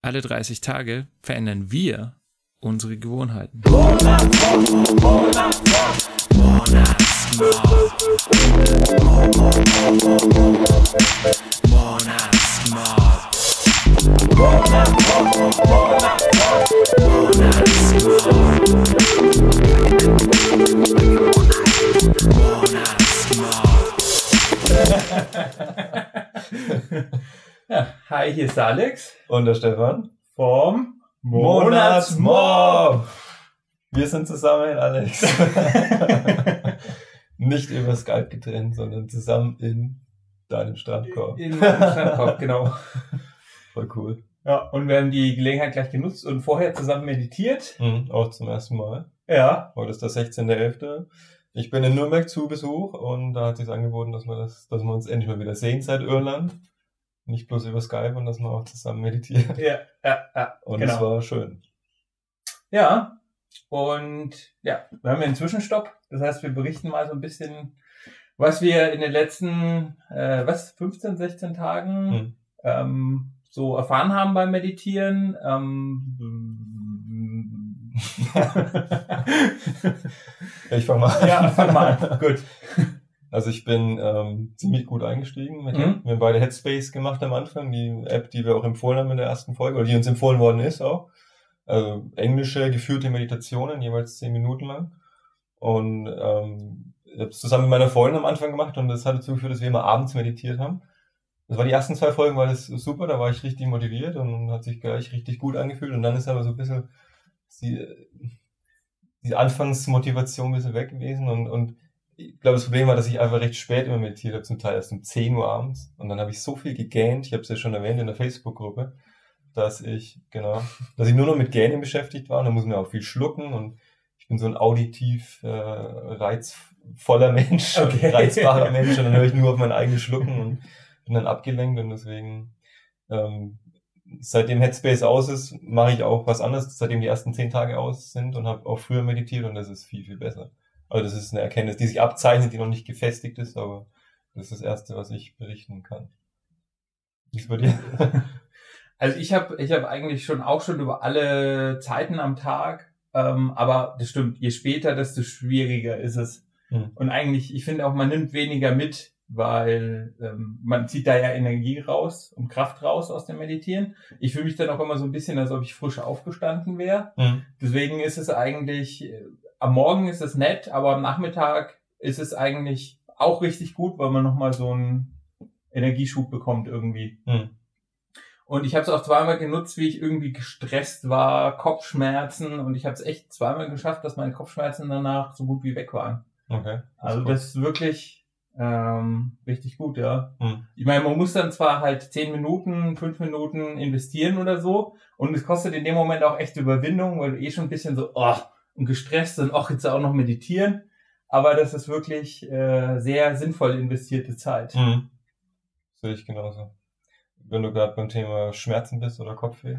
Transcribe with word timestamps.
Alle 0.00 0.20
30 0.20 0.60
Tage 0.60 1.08
verändern 1.22 1.72
wir 1.72 2.14
unsere 2.60 2.98
Gewohnheiten. 2.98 3.62
Ja, 3.66 4.18
hi, 28.28 28.34
hier 28.34 28.44
ist 28.44 28.58
Alex 28.58 29.14
Und 29.28 29.46
der 29.46 29.54
Stefan. 29.54 30.10
vom 30.34 31.00
Monatsmob! 31.22 33.06
Wir 33.90 34.06
sind 34.06 34.28
zusammen, 34.28 34.76
Alex. 34.76 35.22
Nicht 37.38 37.70
über 37.70 37.96
Skype 37.96 38.28
getrennt, 38.28 38.76
sondern 38.76 39.08
zusammen 39.08 39.56
in 39.60 40.02
deinem 40.50 40.76
Strandkorb. 40.76 41.38
In 41.38 41.58
meinem 41.58 41.76
Strandkorb, 41.76 42.38
genau. 42.38 42.70
Voll 43.72 43.88
cool. 43.96 44.22
Ja, 44.44 44.58
und 44.72 44.88
wir 44.88 44.98
haben 44.98 45.10
die 45.10 45.34
Gelegenheit 45.34 45.72
gleich 45.72 45.90
genutzt 45.90 46.26
und 46.26 46.42
vorher 46.42 46.74
zusammen 46.74 47.06
meditiert. 47.06 47.76
Mhm, 47.78 48.10
auch 48.10 48.28
zum 48.28 48.48
ersten 48.48 48.76
Mal. 48.76 49.10
Ja, 49.26 49.72
Heute 49.74 49.90
ist 49.90 50.02
der 50.02 50.10
16.11. 50.10 51.06
Ich 51.54 51.70
bin 51.70 51.82
in 51.82 51.94
Nürnberg 51.94 52.28
zu 52.28 52.46
Besuch 52.46 52.92
und 52.92 53.32
da 53.32 53.46
hat 53.46 53.56
sich 53.56 53.70
angeboten, 53.70 54.12
dass 54.12 54.26
wir, 54.26 54.36
das, 54.36 54.68
dass 54.68 54.82
wir 54.82 54.92
uns 54.92 55.06
endlich 55.06 55.30
mal 55.30 55.40
wieder 55.40 55.54
sehen 55.54 55.80
seit 55.80 56.02
Irland. 56.02 56.54
Nicht 57.28 57.46
bloß 57.46 57.66
über 57.66 57.80
Skype 57.80 58.14
und 58.16 58.24
dass 58.26 58.38
wir 58.40 58.48
auch 58.48 58.64
zusammen 58.64 59.00
meditieren. 59.02 59.54
ja, 59.58 59.80
ja, 60.02 60.18
ja. 60.34 60.54
Und 60.64 60.80
genau. 60.80 60.94
es 60.94 61.00
war 61.00 61.22
schön. 61.22 61.62
Ja, 62.70 63.18
und 63.68 64.30
ja, 64.62 64.86
wir 65.02 65.10
haben 65.10 65.20
ja 65.20 65.26
einen 65.26 65.34
Zwischenstopp. 65.36 65.92
Das 66.10 66.20
heißt, 66.22 66.42
wir 66.42 66.50
berichten 66.50 66.88
mal 66.88 67.06
so 67.06 67.12
ein 67.12 67.20
bisschen, 67.20 67.76
was 68.38 68.62
wir 68.62 68.92
in 68.92 69.00
den 69.00 69.12
letzten, 69.12 69.96
äh, 70.10 70.46
was, 70.46 70.72
15, 70.72 71.16
16 71.16 71.54
Tagen 71.54 72.10
Mhm. 72.10 72.34
ähm, 72.64 73.32
so 73.50 73.76
erfahren 73.76 74.12
haben 74.14 74.32
beim 74.34 74.50
Meditieren. 74.50 75.36
Ähm, 75.44 76.16
Ich 80.70 80.84
fange 80.86 81.00
mal 81.00 81.16
an. 81.20 81.28
ja, 81.28 81.48
fang 81.50 81.72
mal 81.72 81.92
an. 81.96 82.18
Gut. 82.20 82.42
Also 83.30 83.50
ich 83.50 83.64
bin 83.64 83.98
ähm, 84.00 84.54
ziemlich 84.56 84.86
gut 84.86 85.02
eingestiegen. 85.02 85.64
Mit 85.64 85.76
Mhm. 85.76 86.00
Wir 86.04 86.12
haben 86.12 86.18
beide 86.18 86.40
Headspace 86.40 86.92
gemacht 86.92 87.22
am 87.22 87.34
Anfang, 87.34 87.70
die 87.70 88.04
App, 88.06 88.30
die 88.30 88.44
wir 88.44 88.56
auch 88.56 88.64
empfohlen 88.64 88.98
haben 88.98 89.10
in 89.10 89.18
der 89.18 89.26
ersten 89.26 89.54
Folge, 89.54 89.78
oder 89.78 89.86
die 89.86 89.96
uns 89.96 90.06
empfohlen 90.06 90.40
worden 90.40 90.60
ist 90.60 90.80
auch. 90.80 91.10
Also 91.66 92.10
englische 92.16 92.70
geführte 92.70 93.10
Meditationen, 93.10 93.82
jeweils 93.82 94.16
zehn 94.16 94.32
Minuten 94.32 94.66
lang. 94.66 94.92
Und 95.58 96.06
ähm, 96.06 96.94
ich 97.04 97.20
habe 97.20 97.30
es 97.30 97.40
zusammen 97.40 97.64
mit 97.64 97.70
meiner 97.70 97.88
Freundin 97.88 98.20
am 98.20 98.26
Anfang 98.26 98.50
gemacht 98.50 98.78
und 98.78 98.88
das 98.88 99.04
hat 99.04 99.16
dazu 99.16 99.34
geführt, 99.34 99.52
dass 99.52 99.60
wir 99.60 99.68
immer 99.68 99.84
abends 99.84 100.14
meditiert 100.14 100.58
haben. 100.58 100.82
Das 101.48 101.58
war 101.58 101.64
die 101.64 101.72
ersten 101.72 101.94
zwei 101.94 102.12
Folgen, 102.12 102.36
war 102.36 102.46
das 102.46 102.66
super, 102.66 103.06
da 103.06 103.18
war 103.18 103.30
ich 103.30 103.42
richtig 103.42 103.66
motiviert 103.66 104.16
und 104.16 104.50
hat 104.50 104.64
sich 104.64 104.80
gleich 104.80 105.12
richtig 105.12 105.38
gut 105.38 105.56
angefühlt. 105.56 105.92
Und 105.92 106.02
dann 106.02 106.16
ist 106.16 106.28
aber 106.28 106.42
so 106.42 106.50
ein 106.50 106.56
bisschen 106.56 106.88
die, 107.60 107.86
die 109.22 109.34
Anfangsmotivation 109.34 110.48
ein 110.48 110.54
bisschen 110.54 110.74
weg 110.74 110.90
gewesen 110.90 111.28
und, 111.28 111.48
und 111.48 111.76
ich 112.18 112.40
glaube, 112.40 112.56
das 112.56 112.64
Problem 112.64 112.88
war, 112.88 112.96
dass 112.96 113.06
ich 113.06 113.20
einfach 113.20 113.40
recht 113.40 113.54
spät 113.54 113.86
immer 113.86 113.96
meditiert 113.96 114.34
habe, 114.34 114.42
zum 114.42 114.58
Teil 114.58 114.74
erst 114.74 114.90
um 114.90 115.04
10 115.04 115.36
Uhr 115.36 115.48
abends. 115.48 115.94
Und 115.98 116.08
dann 116.08 116.18
habe 116.18 116.32
ich 116.32 116.42
so 116.42 116.56
viel 116.56 116.74
gegähnt, 116.74 117.26
ich 117.26 117.32
habe 117.32 117.42
es 117.42 117.48
ja 117.48 117.54
schon 117.54 117.74
erwähnt 117.74 118.00
in 118.00 118.06
der 118.06 118.16
Facebook-Gruppe, 118.16 118.96
dass 119.54 119.80
ich, 119.80 120.20
genau, 120.30 120.60
dass 120.96 121.08
ich 121.08 121.14
nur 121.14 121.26
noch 121.26 121.36
mit 121.36 121.52
Gähnen 121.52 121.80
beschäftigt 121.80 122.28
war. 122.28 122.40
Und 122.40 122.46
da 122.46 122.50
muss 122.50 122.64
man 122.64 122.76
auch 122.76 122.90
viel 122.90 123.02
schlucken 123.02 123.52
und 123.52 123.78
ich 124.18 124.26
bin 124.26 124.36
so 124.36 124.46
ein 124.46 124.56
auditiv 124.56 125.40
äh, 125.44 125.48
reizvoller 125.48 127.30
Mensch, 127.30 127.78
Okay. 127.78 128.10
reizbarer 128.10 128.72
Mensch 128.72 128.98
und 128.98 129.04
dann 129.04 129.16
höre 129.16 129.24
ich 129.24 129.34
nur 129.34 129.52
auf 129.52 129.58
mein 129.58 129.72
eigenes 129.72 130.02
Schlucken 130.02 130.40
und 130.40 130.58
bin 131.04 131.14
dann 131.14 131.28
abgelenkt 131.28 131.78
und 131.80 131.90
deswegen 131.90 132.52
ähm, 133.10 133.58
seitdem 134.20 134.60
Headspace 134.60 135.04
aus 135.04 135.28
ist, 135.28 135.54
mache 135.62 135.92
ich 135.92 136.02
auch 136.02 136.26
was 136.26 136.40
anderes, 136.40 136.76
seitdem 136.76 137.00
die 137.00 137.06
ersten 137.06 137.32
zehn 137.32 137.50
Tage 137.50 137.78
aus 137.78 138.10
sind 138.10 138.34
und 138.34 138.48
habe 138.48 138.66
auch 138.66 138.80
früher 138.80 139.04
meditiert 139.04 139.44
und 139.44 139.54
das 139.54 139.68
ist 139.68 139.84
viel, 139.84 140.04
viel 140.04 140.16
besser. 140.16 140.50
Also 140.88 141.04
das 141.04 141.14
ist 141.14 141.32
eine 141.32 141.42
Erkenntnis, 141.42 141.76
die 141.76 141.86
sich 141.86 142.00
abzeichnet, 142.00 142.52
die 142.52 142.58
noch 142.58 142.66
nicht 142.66 142.86
gefestigt 142.86 143.38
ist, 143.38 143.56
aber 143.56 143.86
das 144.34 144.44
ist 144.44 144.52
das 144.52 144.60
Erste, 144.62 144.96
was 144.96 145.10
ich 145.10 145.36
berichten 145.36 145.82
kann. 145.82 146.08
Wie 147.30 147.38
ist 147.38 147.48
bei 147.48 147.56
dir? 147.56 147.78
Also 148.98 149.18
ich 149.18 149.32
habe 149.32 149.62
ich 149.62 149.70
hab 149.70 149.84
eigentlich 149.84 150.24
schon 150.24 150.42
auch 150.42 150.60
schon 150.60 150.80
über 150.80 151.04
alle 151.04 151.78
Zeiten 151.78 152.18
am 152.18 152.34
Tag, 152.34 152.92
ähm, 153.14 153.52
aber 153.52 153.96
das 153.98 154.08
stimmt, 154.08 154.38
je 154.38 154.50
später, 154.50 154.94
desto 154.94 155.22
schwieriger 155.22 155.98
ist 155.98 156.16
es. 156.16 156.46
Hm. 156.68 156.90
Und 156.96 157.08
eigentlich, 157.08 157.54
ich 157.54 157.64
finde 157.64 157.86
auch, 157.86 157.94
man 157.94 158.08
nimmt 158.08 158.32
weniger 158.32 158.74
mit, 158.74 159.12
weil 159.28 160.14
ähm, 160.20 160.58
man 160.64 160.88
zieht 160.88 161.06
da 161.06 161.16
ja 161.16 161.30
Energie 161.30 161.78
raus 161.78 162.32
und 162.32 162.48
Kraft 162.48 162.82
raus 162.82 163.10
aus 163.10 163.26
dem 163.26 163.38
Meditieren. 163.38 163.94
Ich 164.18 164.32
fühle 164.32 164.46
mich 164.46 164.56
dann 164.56 164.68
auch 164.68 164.80
immer 164.80 164.98
so 164.98 165.04
ein 165.04 165.12
bisschen, 165.12 165.38
als 165.38 165.52
ob 165.52 165.62
ich 165.62 165.74
frisch 165.74 165.98
aufgestanden 165.98 166.76
wäre. 166.76 167.12
Hm. 167.16 167.42
Deswegen 167.60 168.00
ist 168.00 168.18
es 168.18 168.30
eigentlich, 168.30 169.04
äh, 169.04 169.22
am 169.58 169.74
Morgen 169.74 170.08
ist 170.08 170.22
es 170.22 170.34
nett, 170.34 170.68
aber 170.68 170.94
am 170.94 171.02
Nachmittag 171.02 171.78
ist 171.98 172.18
es 172.18 172.34
eigentlich 172.34 173.00
auch 173.16 173.42
richtig 173.42 173.74
gut, 173.74 173.98
weil 173.98 174.10
man 174.10 174.22
nochmal 174.22 174.52
so 174.52 174.70
einen 174.72 175.18
Energieschub 175.72 176.30
bekommt 176.30 176.68
irgendwie. 176.68 177.18
Hm. 177.26 177.50
Und 178.46 178.64
ich 178.64 178.74
habe 178.74 178.82
es 178.82 178.88
auch 178.88 179.02
zweimal 179.02 179.38
genutzt, 179.38 179.76
wie 179.76 179.88
ich 179.88 180.00
irgendwie 180.00 180.32
gestresst 180.32 181.08
war, 181.08 181.58
Kopfschmerzen 181.58 182.60
und 182.60 182.74
ich 182.74 182.86
habe 182.86 182.94
es 182.94 183.02
echt 183.02 183.32
zweimal 183.32 183.68
geschafft, 183.68 184.04
dass 184.04 184.16
meine 184.16 184.32
Kopfschmerzen 184.32 184.88
danach 184.88 185.34
so 185.34 185.44
gut 185.44 185.62
wie 185.64 185.74
weg 185.74 185.92
waren. 185.92 186.24
Okay. 186.48 186.80
Also 186.96 187.20
gut. 187.20 187.28
das 187.28 187.44
ist 187.44 187.60
wirklich 187.60 188.26
ähm, 188.58 189.36
richtig 189.46 189.76
gut, 189.76 189.98
ja. 189.98 190.34
Hm. 190.40 190.66
Ich 190.76 190.86
meine, 190.86 191.04
man 191.04 191.18
muss 191.18 191.34
dann 191.34 191.52
zwar 191.52 191.80
halt 191.80 192.02
zehn 192.02 192.32
Minuten, 192.32 192.96
fünf 192.96 193.20
Minuten 193.20 193.76
investieren 193.76 194.38
oder 194.38 194.58
so 194.58 194.96
und 195.18 195.34
es 195.34 195.44
kostet 195.44 195.74
in 195.74 195.84
dem 195.84 195.94
Moment 195.94 196.22
auch 196.22 196.38
echt 196.38 196.56
Überwindung, 196.56 197.20
weil 197.20 197.32
du 197.32 197.40
eh 197.40 197.50
schon 197.50 197.64
ein 197.64 197.70
bisschen 197.70 197.96
so 197.96 198.12
oh, 198.14 198.36
und 198.78 198.86
gestresst 198.86 199.38
und 199.38 199.52
auch 199.52 199.70
jetzt 199.70 199.84
auch 199.86 200.00
noch 200.00 200.12
meditieren. 200.12 200.84
Aber 201.28 201.54
das 201.54 201.74
ist 201.74 201.88
wirklich 201.88 202.50
äh, 202.50 203.00
sehr 203.00 203.36
sinnvoll 203.36 203.78
investierte 203.78 204.36
Zeit. 204.36 204.72
Hm. 204.72 205.10
Sehe 206.00 206.14
ich 206.14 206.24
genauso. 206.24 206.70
Wenn 207.36 207.62
du 207.62 207.72
gerade 207.72 207.94
beim 207.94 208.08
Thema 208.08 208.52
Schmerzen 208.52 209.00
bist 209.00 209.20
oder 209.20 209.34
Kopfweh. 209.34 209.78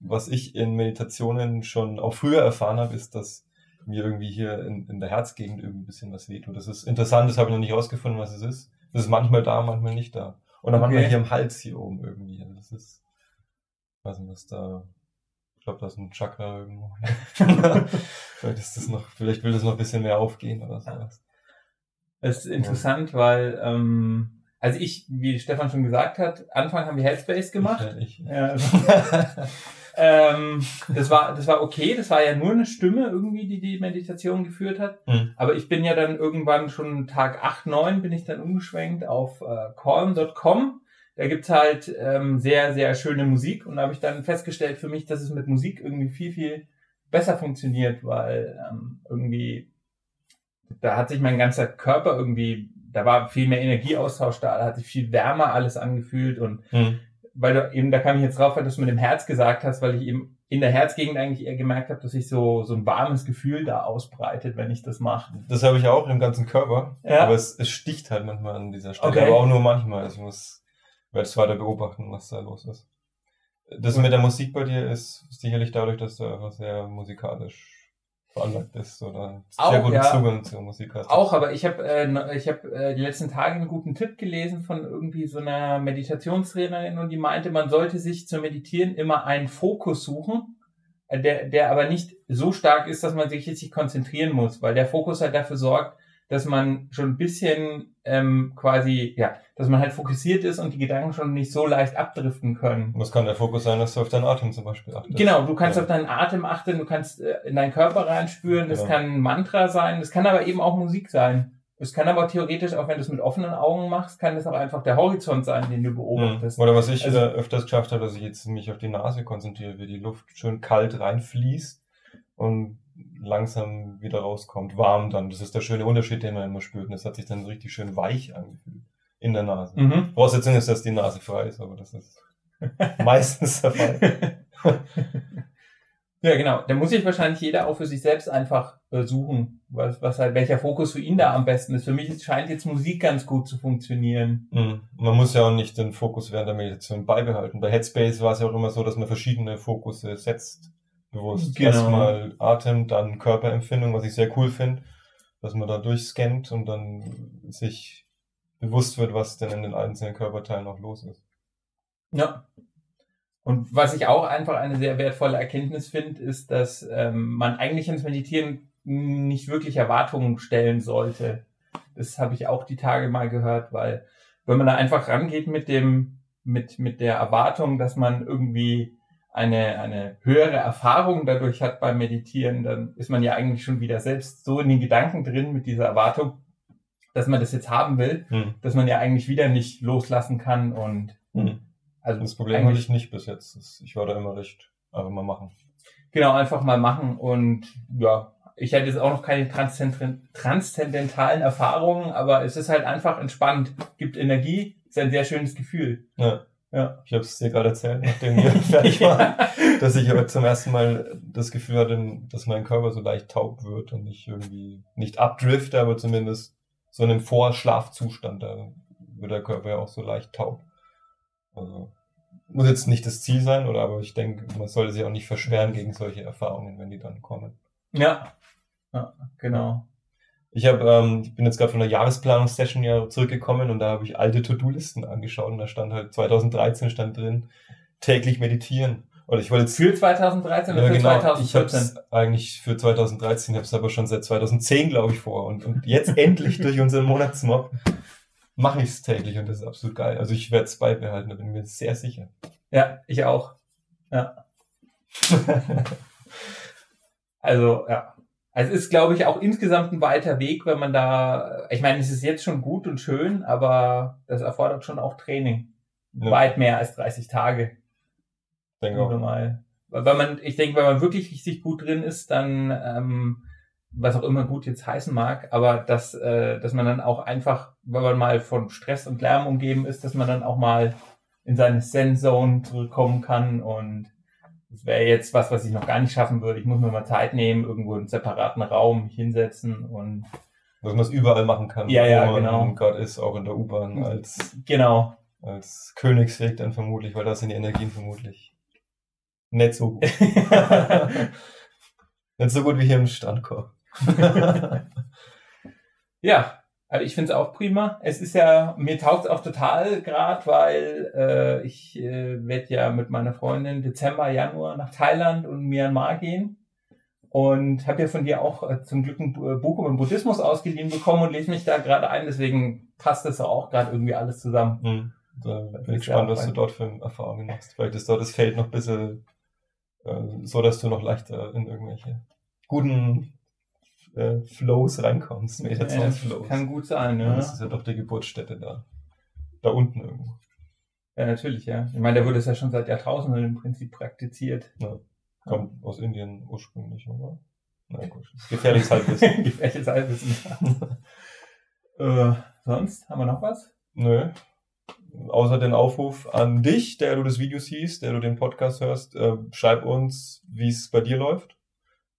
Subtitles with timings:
[0.00, 3.46] Was ich in Meditationen schon auch früher erfahren habe, ist, dass
[3.86, 6.56] mir irgendwie hier in, in der Herzgegend irgendwie ein bisschen was wehtut.
[6.56, 8.70] Das ist interessant, das habe ich noch nicht rausgefunden, was es ist.
[8.92, 10.40] Das ist manchmal da, manchmal nicht da.
[10.62, 10.92] Und dann Okay.
[10.92, 12.42] manchmal hier im Hals hier oben irgendwie.
[12.42, 13.02] Also das ist,
[13.98, 14.84] ich weiß nicht, was da,
[15.70, 16.90] glaube, da ist ein Chakra irgendwo.
[18.36, 21.22] vielleicht ist das noch, vielleicht will das noch ein bisschen mehr aufgehen oder sowas.
[22.20, 27.04] Das ist interessant, weil, ähm, also ich, wie Stefan schon gesagt hat, Anfang haben wir
[27.04, 27.96] Headspace gemacht.
[27.98, 28.26] Ich, ich.
[28.26, 28.54] Ja,
[29.96, 31.94] ähm, das war, das war okay.
[31.96, 34.98] Das war ja nur eine Stimme irgendwie, die die Meditation geführt hat.
[35.06, 35.32] Hm.
[35.36, 39.40] Aber ich bin ja dann irgendwann schon Tag 8, 9 bin ich dann umgeschwenkt auf
[39.40, 40.79] äh, calm.com.
[41.20, 44.88] Da gibt's halt ähm, sehr, sehr schöne Musik und da habe ich dann festgestellt für
[44.88, 46.66] mich, dass es mit Musik irgendwie viel, viel
[47.10, 49.70] besser funktioniert, weil ähm, irgendwie
[50.80, 54.76] da hat sich mein ganzer Körper irgendwie, da war viel mehr Energieaustausch da, da hat
[54.76, 57.00] sich viel wärmer alles angefühlt und Hm.
[57.34, 59.82] weil du eben, da kam ich jetzt drauf, dass du mit dem Herz gesagt hast,
[59.82, 62.86] weil ich eben in der Herzgegend eigentlich eher gemerkt habe, dass sich so, so ein
[62.86, 65.34] warmes Gefühl da ausbreitet, wenn ich das mache.
[65.48, 66.96] Das habe ich auch im ganzen Körper.
[67.04, 67.24] Ja.
[67.24, 69.12] Aber es, es sticht halt manchmal an dieser Stelle.
[69.12, 69.26] Okay.
[69.26, 70.06] Aber auch nur manchmal.
[70.06, 70.64] Ich muss,
[71.12, 72.86] werde es weiter beobachten, was da los ist.
[73.78, 77.80] Das mit der Musik bei dir ist sicherlich dadurch, dass du einfach sehr musikalisch
[78.32, 80.02] veranlagt bist oder Auch, sehr guten ja.
[80.02, 81.10] Zugang zur Musik hast.
[81.10, 84.18] Auch, aber ich habe äh, ne- ich hab, äh, die letzten Tage einen guten Tipp
[84.18, 89.24] gelesen von irgendwie so einer Meditationstrainerin und die meinte, man sollte sich zum Meditieren immer
[89.24, 90.60] einen Fokus suchen,
[91.08, 94.62] äh, der, der aber nicht so stark ist, dass man sich jetzt sich konzentrieren muss,
[94.62, 95.98] weil der Fokus halt dafür sorgt,
[96.30, 100.78] dass man schon ein bisschen ähm, quasi, ja, dass man halt fokussiert ist und die
[100.78, 102.94] Gedanken schon nicht so leicht abdriften können.
[102.96, 105.18] Was kann der Fokus sein, dass du auf deinen Atem zum Beispiel achtest?
[105.18, 105.82] Genau, du kannst Ja.
[105.82, 108.86] auf deinen Atem achten, du kannst äh, in deinen Körper reinspüren, das Ja.
[108.86, 111.56] kann ein Mantra sein, das kann aber eben auch Musik sein.
[111.82, 114.52] Es kann aber theoretisch, auch wenn du es mit offenen Augen machst, kann das auch
[114.52, 115.96] einfach der Horizont sein, den du Hm.
[115.96, 116.58] beobachtest.
[116.58, 119.24] Oder was ich Also- äh, öfters geschafft habe, dass ich jetzt mich auf die Nase
[119.24, 121.82] konzentriere, wie die Luft schön kalt reinfließt
[122.36, 122.78] und
[123.20, 125.30] langsam wieder rauskommt, warm dann.
[125.30, 126.86] Das ist der schöne Unterschied, den man immer spürt.
[126.86, 128.84] Und das hat sich dann richtig schön weich angefühlt
[129.18, 129.78] in der Nase.
[129.78, 130.12] Mhm.
[130.14, 132.22] Voraussetzung ist, dass die Nase frei ist, aber das ist
[133.04, 134.46] meistens der Fall.
[136.22, 136.62] Ja, genau.
[136.68, 140.34] Da muss sich wahrscheinlich jeder auch für sich selbst einfach äh, suchen, was, was halt,
[140.34, 141.84] welcher Fokus für ihn da am besten ist.
[141.84, 144.48] Für mich scheint jetzt Musik ganz gut zu funktionieren.
[144.50, 144.80] Mhm.
[144.98, 147.60] Man muss ja auch nicht den Fokus während der Meditation beibehalten.
[147.60, 150.70] Bei Headspace war es ja auch immer so, dass man verschiedene Fokusse setzt.
[151.10, 151.56] Bewusst.
[151.56, 151.70] Genau.
[151.70, 154.82] Erstmal Atem, dann Körperempfindung, was ich sehr cool finde,
[155.42, 158.06] dass man da durchscannt und dann sich
[158.60, 161.22] bewusst wird, was denn in den einzelnen Körperteilen noch los ist.
[162.12, 162.46] Ja.
[163.42, 167.88] Und was ich auch einfach eine sehr wertvolle Erkenntnis finde, ist, dass ähm, man eigentlich
[167.88, 171.46] ins Meditieren nicht wirklich Erwartungen stellen sollte.
[171.94, 174.06] Das habe ich auch die Tage mal gehört, weil
[174.46, 178.98] wenn man da einfach rangeht mit dem, mit, mit der Erwartung, dass man irgendwie
[179.32, 184.00] eine, eine höhere Erfahrung dadurch hat beim Meditieren, dann ist man ja eigentlich schon wieder
[184.00, 186.42] selbst so in den Gedanken drin mit dieser Erwartung,
[187.14, 188.54] dass man das jetzt haben will, Mhm.
[188.60, 191.60] dass man ja eigentlich wieder nicht loslassen kann und Mhm.
[192.02, 193.80] also Das Problem hatte eigentlich- ich nicht bis jetzt.
[193.84, 195.50] Ich war da immer recht, aber mal machen.
[196.12, 197.66] Genau, einfach mal machen und
[197.96, 199.48] ja, ich hätte jetzt auch noch keine
[200.32, 206.08] transzendentalen Erfahrungen, aber es ist halt einfach entspannt, gibt Energie, ist ein sehr schönes Gefühl.
[206.16, 206.42] Ja.
[206.72, 207.02] Ja.
[207.04, 209.34] Ich habe es dir gerade erzählt, nachdem wir fertig waren.
[209.80, 213.64] dass ich aber zum ersten Mal das Gefühl hatte, dass mein Körper so leicht taub
[213.64, 216.56] wird und ich irgendwie nicht abdrifte, aber zumindest
[216.90, 218.72] so in einem Vorschlafzustand, da
[219.16, 220.62] wird der Körper ja auch so leicht taub.
[221.54, 221.92] Also
[222.48, 225.26] muss jetzt nicht das Ziel sein, oder aber ich denke, man sollte sich auch nicht
[225.26, 227.58] verschweren gegen solche Erfahrungen, wenn die dann kommen.
[227.92, 228.32] Ja,
[228.92, 229.86] ja genau.
[230.52, 234.04] Ich habe, ähm, ich bin jetzt gerade von der Jahresplanungssession ja zurückgekommen und da habe
[234.04, 237.48] ich alte To-Do-Listen angeschaut und da stand halt 2013 stand drin
[238.00, 239.04] täglich meditieren.
[239.26, 241.14] Und ich wollte jetzt Für 2013 oder Ja, für genau.
[241.38, 241.60] Ich 2014?
[241.60, 245.46] habe es eigentlich für 2013, habe es aber schon seit 2010, glaube ich, vor.
[245.46, 247.70] Und, und jetzt endlich durch unseren Monatsmob
[248.56, 250.18] mache ich es täglich und das ist absolut geil.
[250.18, 252.28] Also ich werde es beibehalten, da bin ich mir sehr sicher.
[252.72, 253.54] Ja, ich auch.
[254.10, 254.44] Ja.
[257.42, 258.14] Also, ja.
[258.52, 261.98] Also es ist, glaube ich, auch insgesamt ein weiter Weg, wenn man da, ich meine,
[261.98, 265.72] es ist jetzt schon gut und schön, aber das erfordert schon auch Training.
[266.12, 266.30] Ja.
[266.30, 267.76] Weit mehr als 30 Tage.
[268.82, 269.18] denke auch.
[269.18, 269.64] mal.
[269.88, 273.44] Weil wenn man, ich denke, wenn man wirklich richtig gut drin ist, dann, ähm,
[273.92, 277.74] was auch immer gut jetzt heißen mag, aber dass, äh, dass man dann auch einfach,
[277.82, 280.94] wenn man mal von Stress und Lärm umgeben ist, dass man dann auch mal
[281.44, 284.06] in seine Zen-Zone zurückkommen kann und
[284.70, 286.60] das wäre jetzt was, was ich noch gar nicht schaffen würde.
[286.60, 290.26] Ich muss mir mal Zeit nehmen, irgendwo in einen separaten Raum mich hinsetzen und
[290.82, 292.74] Dass man es überall machen kann, Ja, ja, wo man genau.
[292.74, 295.16] gerade ist, auch in der U-Bahn als, genau.
[295.42, 298.54] als Königsweg dann vermutlich, weil da sind die Energien vermutlich
[299.50, 300.02] nicht so gut.
[302.38, 303.72] nicht so gut wie hier im Strandkorb.
[306.22, 306.59] Ja,
[306.90, 307.98] also ich finde es auch prima.
[308.02, 312.90] Es ist ja, mir taugt es auch total gerade, weil äh, ich äh, werde ja
[312.90, 316.56] mit meiner Freundin Dezember, Januar nach Thailand und Myanmar gehen.
[317.32, 320.40] Und habe ja von dir auch äh, zum Glück ein Bu- Buch über den Buddhismus
[320.40, 322.26] ausgeliehen bekommen und lese mich da gerade ein.
[322.26, 324.80] Deswegen passt das auch gerade irgendwie alles zusammen.
[324.82, 325.12] Hm.
[325.42, 327.74] Da bin ich gespannt, was du dort für Erfahrungen machst.
[327.74, 329.24] Vielleicht ist dort das Feld noch ein bisschen
[330.04, 332.20] äh, so, dass du noch leichter in irgendwelche
[332.66, 333.32] guten
[334.14, 336.48] äh, Flows reinkommst, Meditationsflows.
[336.48, 337.36] Kann gut sein, Ja, ne?
[337.36, 338.84] Das ist ja doch die Geburtsstätte da.
[339.62, 340.38] Da unten irgendwo.
[341.16, 341.88] Ja, natürlich, ja.
[341.92, 344.72] Ich meine, da wurde es ja schon seit Jahrtausenden im Prinzip praktiziert.
[345.44, 347.38] Kommt aus Indien ursprünglich, oder?
[347.88, 348.26] Na gut.
[348.48, 349.44] Gefährliches Halbwissen.
[349.44, 350.36] Gefährliches Halbwissen.
[351.98, 352.32] äh,
[352.64, 353.72] sonst haben wir noch was?
[353.94, 354.30] Nö.
[355.28, 359.16] Außer den Aufruf an dich, der du das Video siehst, der du den Podcast hörst,
[359.16, 361.56] äh, schreib uns, wie es bei dir läuft.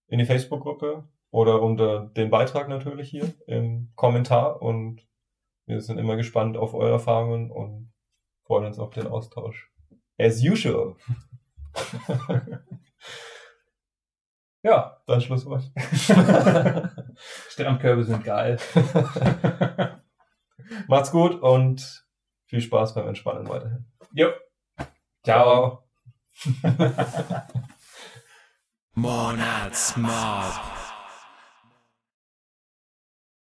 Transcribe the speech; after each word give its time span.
In 0.08 0.20
die 0.20 0.26
Facebook-Gruppe 0.26 1.08
oder 1.32 1.62
unter 1.62 2.08
den 2.08 2.30
Beitrag 2.30 2.68
natürlich 2.68 3.10
hier 3.10 3.34
im 3.48 3.92
Kommentar. 3.96 4.62
Und 4.62 5.08
wir 5.66 5.82
sind 5.82 5.98
immer 5.98 6.18
gespannt 6.18 6.58
auf 6.58 6.74
eure 6.74 6.92
Erfahrungen 6.92 7.50
und 7.50 7.94
freuen 8.46 8.66
uns 8.66 8.78
auf 8.78 8.92
den 8.92 9.08
Austausch. 9.08 9.72
As 10.20 10.44
usual. 10.44 10.96
ja, 14.64 15.02
dann 15.08 15.22
Schlusswort. 15.22 15.72
Strandkörbe 17.50 18.04
sind 18.04 18.24
geil. 18.24 18.60
Macht's 20.88 21.12
gut 21.12 21.42
und 21.42 22.06
viel 22.46 22.62
Spaß 22.62 22.94
beim 22.94 23.08
Entspannen 23.08 23.48
weiterhin. 23.48 23.86
Jo. 24.14 24.32
Ciao. 25.24 25.88
Monatsmob. 28.94 30.71